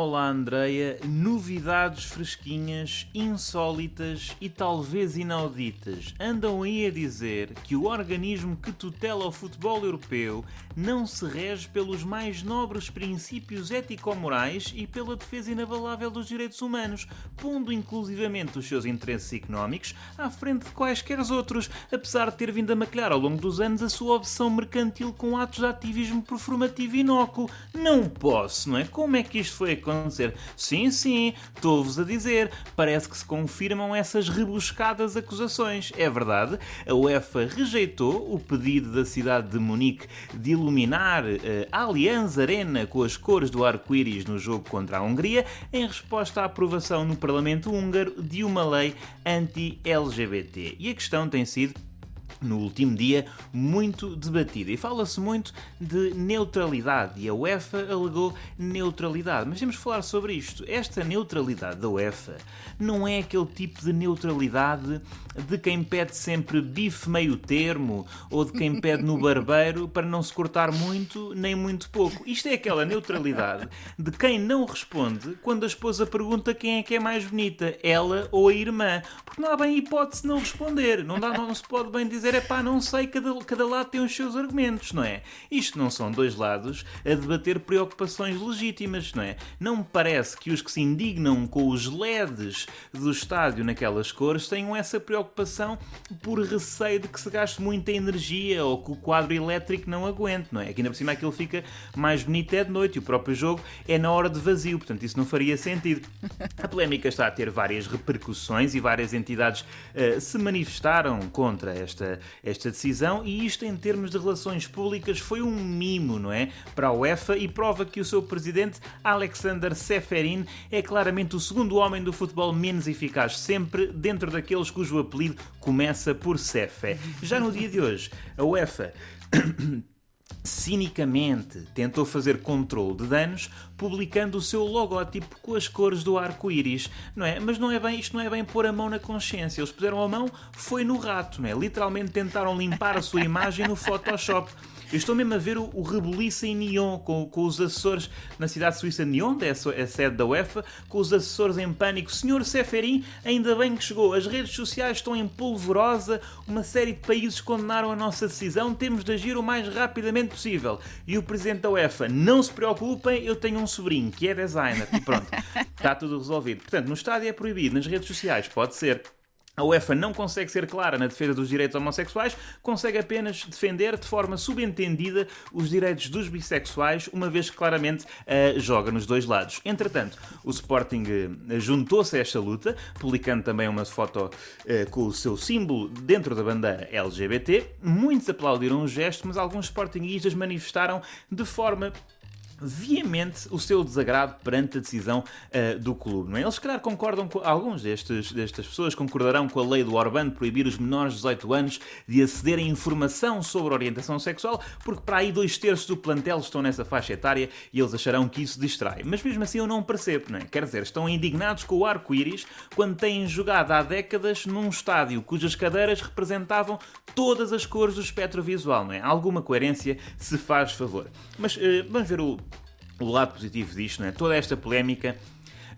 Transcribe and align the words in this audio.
Olá, 0.00 0.28
Andreia. 0.28 0.96
Novidades 1.04 2.04
fresquinhas, 2.04 3.08
insólitas 3.12 4.36
e 4.40 4.48
talvez 4.48 5.16
inauditas 5.16 6.14
andam 6.20 6.62
aí 6.62 6.86
a 6.86 6.90
dizer 6.92 7.52
que 7.64 7.74
o 7.74 7.86
organismo 7.86 8.56
que 8.56 8.70
tutela 8.70 9.26
o 9.26 9.32
futebol 9.32 9.84
europeu 9.84 10.44
não 10.76 11.04
se 11.04 11.26
rege 11.26 11.68
pelos 11.68 12.04
mais 12.04 12.44
nobres 12.44 12.88
princípios 12.88 13.72
ético-morais 13.72 14.72
e 14.76 14.86
pela 14.86 15.16
defesa 15.16 15.50
inabalável 15.50 16.12
dos 16.12 16.28
direitos 16.28 16.62
humanos, 16.62 17.08
pondo 17.36 17.72
inclusivamente 17.72 18.56
os 18.56 18.68
seus 18.68 18.84
interesses 18.84 19.32
económicos 19.32 19.96
à 20.16 20.30
frente 20.30 20.66
de 20.66 20.70
quaisquer 20.70 21.18
outros, 21.32 21.68
apesar 21.90 22.30
de 22.30 22.36
ter 22.36 22.52
vindo 22.52 22.70
a 22.70 22.76
maquilhar 22.76 23.10
ao 23.10 23.18
longo 23.18 23.40
dos 23.40 23.58
anos 23.58 23.82
a 23.82 23.88
sua 23.88 24.14
obsessão 24.14 24.48
mercantil 24.48 25.12
com 25.12 25.36
atos 25.36 25.58
de 25.58 25.66
ativismo 25.66 26.22
performativo 26.22 26.94
inócuo. 26.94 27.50
Não 27.74 28.08
posso, 28.08 28.70
não 28.70 28.78
é? 28.78 28.84
Como 28.84 29.16
é 29.16 29.24
que 29.24 29.40
isto 29.40 29.56
foi 29.56 29.72
acontecer? 29.92 30.34
Sim, 30.56 30.90
sim, 30.90 31.34
estou-vos 31.54 31.98
a 31.98 32.04
dizer, 32.04 32.50
parece 32.76 33.08
que 33.08 33.16
se 33.16 33.24
confirmam 33.24 33.94
essas 33.94 34.28
rebuscadas 34.28 35.16
acusações. 35.16 35.92
É 35.96 36.08
verdade, 36.08 36.58
a 36.86 36.94
UEFA 36.94 37.46
rejeitou 37.46 38.32
o 38.32 38.38
pedido 38.38 38.92
da 38.92 39.04
cidade 39.04 39.48
de 39.48 39.58
Munique 39.58 40.06
de 40.34 40.52
iluminar 40.52 41.24
eh, 41.26 41.68
a 41.70 41.82
Allianz 41.82 42.38
Arena 42.38 42.86
com 42.86 43.02
as 43.02 43.16
cores 43.16 43.50
do 43.50 43.64
arco-íris 43.64 44.24
no 44.24 44.38
jogo 44.38 44.68
contra 44.68 44.98
a 44.98 45.02
Hungria, 45.02 45.44
em 45.72 45.86
resposta 45.86 46.42
à 46.42 46.44
aprovação 46.44 47.04
no 47.04 47.16
Parlamento 47.16 47.72
húngaro 47.72 48.22
de 48.22 48.44
uma 48.44 48.64
lei 48.64 48.94
anti-LGBT. 49.24 50.76
E 50.78 50.90
a 50.90 50.94
questão 50.94 51.28
tem 51.28 51.44
sido 51.44 51.87
no 52.40 52.58
último 52.58 52.96
dia 52.96 53.26
muito 53.52 54.14
debatida. 54.16 54.70
E 54.70 54.76
fala-se 54.76 55.20
muito 55.20 55.52
de 55.80 56.12
neutralidade 56.14 57.20
e 57.20 57.28
a 57.28 57.34
UEFA 57.34 57.86
alegou 57.90 58.34
neutralidade. 58.58 59.48
Mas 59.48 59.58
temos 59.58 59.76
falar 59.76 60.02
sobre 60.02 60.34
isto. 60.34 60.64
Esta 60.66 61.04
neutralidade 61.04 61.80
da 61.80 61.88
UEFA 61.88 62.36
não 62.78 63.06
é 63.06 63.18
aquele 63.18 63.46
tipo 63.46 63.80
de 63.80 63.92
neutralidade 63.92 65.00
de 65.48 65.58
quem 65.58 65.82
pede 65.82 66.16
sempre 66.16 66.60
bife 66.60 67.08
meio 67.08 67.36
termo 67.36 68.06
ou 68.30 68.44
de 68.44 68.52
quem 68.52 68.80
pede 68.80 69.02
no 69.02 69.18
barbeiro 69.18 69.88
para 69.88 70.06
não 70.06 70.22
se 70.22 70.32
cortar 70.32 70.72
muito 70.72 71.32
nem 71.34 71.54
muito 71.54 71.90
pouco. 71.90 72.22
Isto 72.26 72.48
é 72.48 72.54
aquela 72.54 72.84
neutralidade 72.84 73.68
de 73.98 74.10
quem 74.12 74.38
não 74.38 74.64
responde 74.64 75.36
quando 75.42 75.64
a 75.64 75.66
esposa 75.66 76.06
pergunta 76.06 76.54
quem 76.54 76.78
é 76.78 76.82
que 76.82 76.94
é 76.94 77.00
mais 77.00 77.24
bonita, 77.24 77.76
ela 77.82 78.28
ou 78.30 78.48
a 78.48 78.54
irmã. 78.54 79.02
Porque 79.24 79.40
não 79.40 79.52
há 79.52 79.56
bem 79.56 79.78
hipótese 79.78 80.22
de 80.22 80.28
não 80.28 80.38
responder. 80.38 81.04
Não, 81.04 81.18
dá, 81.18 81.32
não 81.32 81.54
se 81.54 81.62
pode 81.62 81.90
bem 81.90 82.06
dizer 82.06 82.27
dizer 82.28 82.34
é 82.34 82.40
pá, 82.40 82.62
não 82.62 82.80
sei, 82.80 83.06
cada, 83.06 83.34
cada 83.44 83.66
lado 83.66 83.88
tem 83.88 84.00
os 84.02 84.14
seus 84.14 84.36
argumentos, 84.36 84.92
não 84.92 85.02
é? 85.02 85.22
Isto 85.50 85.78
não 85.78 85.90
são 85.90 86.10
dois 86.10 86.34
lados 86.34 86.84
a 87.04 87.08
debater 87.14 87.58
preocupações 87.60 88.38
legítimas, 88.40 89.14
não 89.14 89.22
é? 89.22 89.36
Não 89.58 89.78
me 89.78 89.84
parece 89.84 90.36
que 90.36 90.50
os 90.50 90.60
que 90.60 90.70
se 90.70 90.80
indignam 90.80 91.46
com 91.46 91.68
os 91.68 91.86
LEDs 91.86 92.66
do 92.92 93.10
estádio 93.10 93.64
naquelas 93.64 94.12
cores 94.12 94.46
tenham 94.46 94.76
essa 94.76 95.00
preocupação 95.00 95.78
por 96.22 96.38
receio 96.40 97.00
de 97.00 97.08
que 97.08 97.18
se 97.18 97.30
gaste 97.30 97.62
muita 97.62 97.92
energia 97.92 98.62
ou 98.62 98.82
que 98.82 98.92
o 98.92 98.96
quadro 98.96 99.32
elétrico 99.32 99.88
não 99.88 100.04
aguente, 100.04 100.48
não 100.52 100.60
é? 100.60 100.68
Aqui 100.68 100.80
ainda 100.80 100.90
por 100.90 100.96
cima 100.96 101.12
aquilo 101.12 101.32
fica 101.32 101.64
mais 101.96 102.22
bonito 102.24 102.52
é 102.52 102.64
de 102.64 102.70
noite 102.70 102.96
e 102.96 102.98
o 102.98 103.02
próprio 103.02 103.34
jogo 103.34 103.62
é 103.86 103.96
na 103.96 104.10
hora 104.10 104.28
de 104.28 104.38
vazio, 104.38 104.78
portanto 104.78 105.02
isso 105.02 105.16
não 105.16 105.24
faria 105.24 105.56
sentido. 105.56 106.06
A 106.62 106.68
polémica 106.68 107.08
está 107.08 107.26
a 107.26 107.30
ter 107.30 107.48
várias 107.48 107.86
repercussões 107.86 108.74
e 108.74 108.80
várias 108.80 109.14
entidades 109.14 109.62
uh, 109.62 110.20
se 110.20 110.36
manifestaram 110.36 111.20
contra 111.30 111.72
esta 111.72 112.17
esta, 112.42 112.70
decisão 112.70 113.24
e 113.24 113.44
isto 113.44 113.64
em 113.64 113.76
termos 113.76 114.10
de 114.10 114.18
relações 114.18 114.66
públicas 114.66 115.18
foi 115.18 115.42
um 115.42 115.54
mimo, 115.54 116.18
não 116.18 116.32
é? 116.32 116.50
Para 116.74 116.88
a 116.88 116.92
UEFA 116.92 117.36
e 117.36 117.48
prova 117.48 117.84
que 117.84 118.00
o 118.00 118.04
seu 118.04 118.22
presidente 118.22 118.80
Alexander 119.02 119.74
Seferin 119.74 120.44
é 120.70 120.82
claramente 120.82 121.36
o 121.36 121.40
segundo 121.40 121.76
homem 121.76 122.02
do 122.02 122.12
futebol 122.12 122.52
menos 122.52 122.86
eficaz 122.86 123.38
sempre 123.38 123.86
dentro 123.88 124.30
daqueles 124.30 124.70
cujo 124.70 124.98
apelido 124.98 125.36
começa 125.60 126.14
por 126.14 126.38
Sefe. 126.38 126.96
Já 127.22 127.40
no 127.40 127.50
dia 127.50 127.68
de 127.68 127.80
hoje, 127.80 128.10
a 128.36 128.44
UEFA 128.44 128.92
cinicamente 130.48 131.60
tentou 131.74 132.04
fazer 132.04 132.40
controle 132.40 132.96
de 132.96 133.06
danos 133.06 133.50
publicando 133.76 134.38
o 134.38 134.42
seu 134.42 134.64
logótipo 134.64 135.36
com 135.40 135.54
as 135.54 135.68
cores 135.68 136.02
do 136.02 136.18
arco-íris, 136.18 136.90
não 137.14 137.24
é? 137.24 137.38
Mas 137.38 137.58
não 137.58 137.70
é 137.70 137.78
bem, 137.78 138.00
isto 138.00 138.16
não 138.16 138.24
é 138.24 138.28
bem 138.28 138.44
pôr 138.44 138.66
a 138.66 138.72
mão 138.72 138.90
na 138.90 138.98
consciência. 138.98 139.60
Eles 139.60 139.70
puseram 139.70 140.02
a 140.02 140.08
mão, 140.08 140.28
foi 140.52 140.82
no 140.82 140.98
rato, 140.98 141.40
não 141.40 141.48
é? 141.48 141.52
Literalmente 141.52 142.10
tentaram 142.10 142.56
limpar 142.56 142.96
a 142.96 143.02
sua 143.02 143.20
imagem 143.20 143.68
no 143.68 143.76
Photoshop. 143.76 144.50
Eu 144.90 144.96
estou 144.96 145.14
mesmo 145.14 145.34
a 145.34 145.38
ver 145.38 145.58
o, 145.58 145.68
o 145.74 145.82
rebuliço 145.82 146.46
em 146.46 146.54
Nyon, 146.54 146.98
com, 147.00 147.26
com 147.26 147.44
os 147.44 147.60
assessores 147.60 148.08
na 148.38 148.48
cidade 148.48 148.78
suíça 148.78 149.04
de 149.04 149.10
Nyon, 149.10 149.36
é 149.42 149.50
a, 149.50 149.86
sede 149.86 150.16
da 150.16 150.24
UEFA, 150.24 150.64
com 150.88 150.98
os 150.98 151.12
assessores 151.12 151.58
em 151.58 151.70
pânico. 151.70 152.10
Senhor 152.10 152.42
Seferin, 152.42 153.04
ainda 153.22 153.54
bem 153.54 153.76
que 153.76 153.84
chegou. 153.84 154.14
As 154.14 154.26
redes 154.26 154.54
sociais 154.54 154.96
estão 154.96 155.14
em 155.14 155.28
polvorosa, 155.28 156.22
uma 156.46 156.62
série 156.62 156.92
de 156.92 157.00
países 157.00 157.38
condenaram 157.38 157.92
a 157.92 157.96
nossa 157.96 158.26
decisão, 158.26 158.74
temos 158.74 159.04
de 159.04 159.12
agir 159.12 159.36
o 159.36 159.42
mais 159.42 159.68
rapidamente 159.68 160.30
possível. 160.30 160.80
E 161.06 161.18
o 161.18 161.22
presidente 161.22 161.60
da 161.60 161.70
UEFA, 161.70 162.08
não 162.08 162.42
se 162.42 162.50
preocupem, 162.50 163.24
eu 163.24 163.36
tenho 163.36 163.60
um 163.60 163.66
sobrinho 163.66 164.10
que 164.10 164.26
é 164.26 164.34
designer. 164.34 164.88
E 164.94 165.00
pronto, 165.02 165.26
está 165.76 165.94
tudo 165.94 166.16
resolvido. 166.16 166.62
Portanto, 166.62 166.88
no 166.88 166.94
estádio 166.94 167.28
é 167.28 167.32
proibido, 167.32 167.74
nas 167.74 167.86
redes 167.86 168.08
sociais 168.08 168.48
pode 168.48 168.74
ser. 168.74 169.02
A 169.58 169.64
UEFA 169.64 169.92
não 169.92 170.14
consegue 170.14 170.48
ser 170.52 170.68
clara 170.68 170.96
na 170.96 171.08
defesa 171.08 171.34
dos 171.34 171.48
direitos 171.48 171.74
homossexuais, 171.74 172.36
consegue 172.62 172.96
apenas 172.96 173.44
defender 173.44 173.98
de 173.98 174.06
forma 174.06 174.36
subentendida 174.36 175.26
os 175.52 175.68
direitos 175.68 176.08
dos 176.10 176.28
bissexuais, 176.28 177.08
uma 177.12 177.28
vez 177.28 177.50
que 177.50 177.56
claramente 177.56 178.04
uh, 178.04 178.60
joga 178.60 178.92
nos 178.92 179.04
dois 179.04 179.26
lados. 179.26 179.60
Entretanto, 179.64 180.16
o 180.44 180.50
Sporting 180.50 181.02
uh, 181.02 181.58
juntou-se 181.58 182.16
a 182.16 182.20
esta 182.20 182.38
luta, 182.38 182.76
publicando 183.00 183.42
também 183.42 183.66
uma 183.66 183.84
foto 183.84 184.26
uh, 184.26 184.90
com 184.92 185.08
o 185.08 185.12
seu 185.12 185.36
símbolo 185.36 185.88
dentro 185.88 186.36
da 186.36 186.44
bandeira 186.44 186.88
LGBT. 186.92 187.66
Muitos 187.82 188.28
aplaudiram 188.28 188.80
o 188.82 188.86
gesto, 188.86 189.26
mas 189.26 189.36
alguns 189.36 189.66
Sportingistas 189.66 190.34
manifestaram 190.34 191.02
de 191.32 191.44
forma 191.44 191.92
veemente 192.60 193.48
o 193.50 193.58
seu 193.58 193.84
desagrado 193.84 194.36
perante 194.42 194.78
a 194.78 194.80
decisão 194.80 195.22
uh, 195.22 195.78
do 195.78 195.94
clube. 195.94 196.30
Não 196.30 196.38
é? 196.38 196.42
Eles, 196.42 196.58
calhar, 196.58 196.80
concordam 196.80 197.28
com 197.28 197.38
alguns 197.40 197.82
destes, 197.82 198.32
destas 198.32 198.66
pessoas 198.66 198.94
concordarão 198.94 199.48
com 199.48 199.60
a 199.60 199.66
lei 199.66 199.84
do 199.84 199.94
Orbán 199.94 200.28
de 200.28 200.34
proibir 200.34 200.66
os 200.66 200.78
menores 200.78 201.14
de 201.14 201.18
18 201.18 201.54
anos 201.54 201.80
de 202.06 202.22
aceder 202.22 202.58
a 202.58 202.62
informação 202.62 203.42
sobre 203.42 203.74
orientação 203.74 204.18
sexual, 204.18 204.60
porque 204.84 205.02
para 205.02 205.18
aí 205.18 205.32
dois 205.32 205.56
terços 205.56 205.86
do 205.86 205.96
plantel 205.96 206.38
estão 206.38 206.62
nessa 206.62 206.84
faixa 206.84 207.12
etária 207.12 207.48
e 207.72 207.80
eles 207.80 207.94
acharão 207.94 208.28
que 208.28 208.42
isso 208.42 208.60
distrai. 208.60 209.02
Mas 209.04 209.22
mesmo 209.22 209.42
assim 209.42 209.58
eu 209.58 209.66
não 209.66 209.82
percebo, 209.82 210.26
não 210.30 210.38
é? 210.38 210.42
Quer 210.42 210.64
dizer, 210.64 210.82
estão 210.82 211.08
indignados 211.08 211.64
com 211.64 211.76
o 211.76 211.86
arco-íris 211.86 212.46
quando 212.74 212.96
têm 212.96 213.26
jogado 213.26 213.72
há 213.72 213.82
décadas 213.82 214.46
num 214.46 214.68
estádio 214.68 215.22
cujas 215.22 215.54
cadeiras 215.54 216.00
representavam 216.00 216.78
todas 217.14 217.52
as 217.52 217.66
cores 217.66 217.94
do 217.94 218.00
espectro 218.00 218.42
visual, 218.42 218.84
não 218.84 218.92
é? 218.92 219.00
Alguma 219.00 219.42
coerência 219.42 219.98
se 220.16 220.38
faz 220.38 220.72
favor. 220.72 221.08
Mas 221.38 221.56
uh, 221.56 221.60
vamos 221.88 222.08
ver 222.08 222.20
o 222.20 222.38
o 223.00 223.10
lado 223.10 223.34
positivo 223.34 223.74
disto, 223.74 224.00
não 224.00 224.08
é? 224.08 224.12
toda 224.12 224.36
esta 224.36 224.56
polémica 224.56 225.16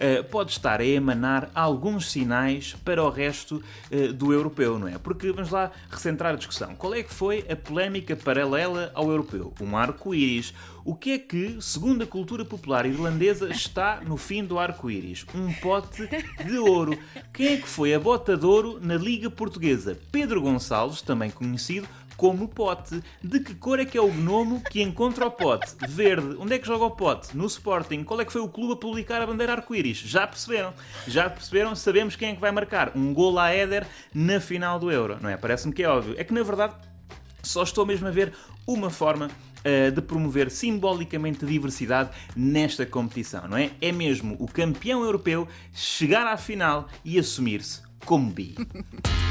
uh, 0.01 0.25
pode 0.25 0.53
estar 0.53 0.81
a 0.81 0.85
emanar 0.85 1.51
alguns 1.55 2.11
sinais 2.11 2.75
para 2.85 3.03
o 3.05 3.11
resto 3.11 3.63
uh, 3.91 4.13
do 4.13 4.33
europeu, 4.33 4.79
não 4.79 4.89
é? 4.89 4.99
Porque 4.99 5.31
vamos 5.31 5.51
lá 5.51 5.71
recentrar 5.91 6.33
a 6.33 6.37
discussão. 6.37 6.75
Qual 6.75 6.95
é 6.95 7.03
que 7.03 7.13
foi 7.13 7.45
a 7.49 7.55
polémica 7.55 8.17
paralela 8.17 8.91
ao 8.95 9.11
europeu? 9.11 9.53
Um 9.61 9.77
arco-íris. 9.77 10.55
O 10.83 10.95
que 10.95 11.13
é 11.13 11.19
que, 11.19 11.59
segundo 11.61 12.03
a 12.03 12.07
cultura 12.07 12.43
popular 12.43 12.87
irlandesa, 12.87 13.51
está 13.51 14.01
no 14.01 14.17
fim 14.17 14.43
do 14.43 14.59
arco-íris? 14.59 15.27
Um 15.35 15.53
pote 15.53 16.09
de 16.45 16.59
ouro. 16.59 16.99
Quem 17.35 17.49
é 17.49 17.57
que 17.59 17.69
foi 17.69 17.93
a 17.93 18.01
bota 18.01 18.37
de 18.37 18.47
ouro 18.47 18.81
na 18.81 18.97
Liga 18.97 19.31
Portuguesa? 19.31 19.99
Pedro 20.11 20.41
Gonçalves, 20.41 21.03
também 21.03 21.31
conhecido 21.31 21.87
como 22.21 22.47
pote. 22.47 23.03
De 23.25 23.41
que 23.41 23.55
cor 23.55 23.81
é 23.81 23.87
que 23.87 23.97
é 23.97 24.01
o 24.03 24.09
gnomo 24.09 24.63
que 24.71 24.83
encontra 24.83 25.27
o 25.27 25.31
pote? 25.31 25.75
Verde. 25.89 26.37
Onde 26.39 26.55
é 26.55 26.59
que 26.59 26.67
joga 26.67 26.85
o 26.85 26.91
pote? 26.91 27.35
No 27.35 27.47
Sporting. 27.47 28.05
Qual 28.05 28.21
é 28.21 28.27
que 28.27 28.33
foi 28.33 28.43
o 28.43 28.49
clube 28.49 28.75
a 28.75 28.77
publicar 28.77 29.23
a 29.23 29.27
bandeira 29.27 29.55
arco-íris? 29.55 29.97
Já 29.97 30.27
perceberam? 30.27 30.75
Já 31.09 31.31
perceberam? 31.31 31.75
Sabemos 31.75 32.17
quem 32.17 32.33
é 32.33 32.35
que 32.35 32.41
vai 32.41 32.51
marcar 32.51 32.93
um 32.95 33.15
gol 33.15 33.39
a 33.39 33.49
Éder 33.49 33.87
na 34.13 34.39
final 34.39 34.79
do 34.79 34.91
Euro, 34.91 35.17
não 35.19 35.31
é? 35.31 35.39
Parece-me 35.39 35.73
que 35.73 35.83
é 35.83 35.89
óbvio. 35.89 36.15
É 36.19 36.23
que 36.23 36.35
na 36.35 36.43
verdade 36.43 36.75
só 37.43 37.63
estou 37.63 37.87
mesmo 37.87 38.07
a 38.07 38.11
ver 38.11 38.35
uma 38.67 38.91
forma 38.91 39.31
uh, 39.31 39.91
de 39.91 40.03
promover 40.03 40.51
simbolicamente 40.51 41.47
diversidade 41.47 42.11
nesta 42.37 42.85
competição, 42.85 43.49
não 43.49 43.57
é? 43.57 43.71
É 43.81 43.93
mesmo 43.93 44.37
o 44.39 44.47
campeão 44.47 45.03
europeu 45.03 45.49
chegar 45.73 46.27
à 46.27 46.37
final 46.37 46.87
e 47.03 47.19
assumir-se 47.19 47.81
como 48.05 48.31
bi. 48.31 48.57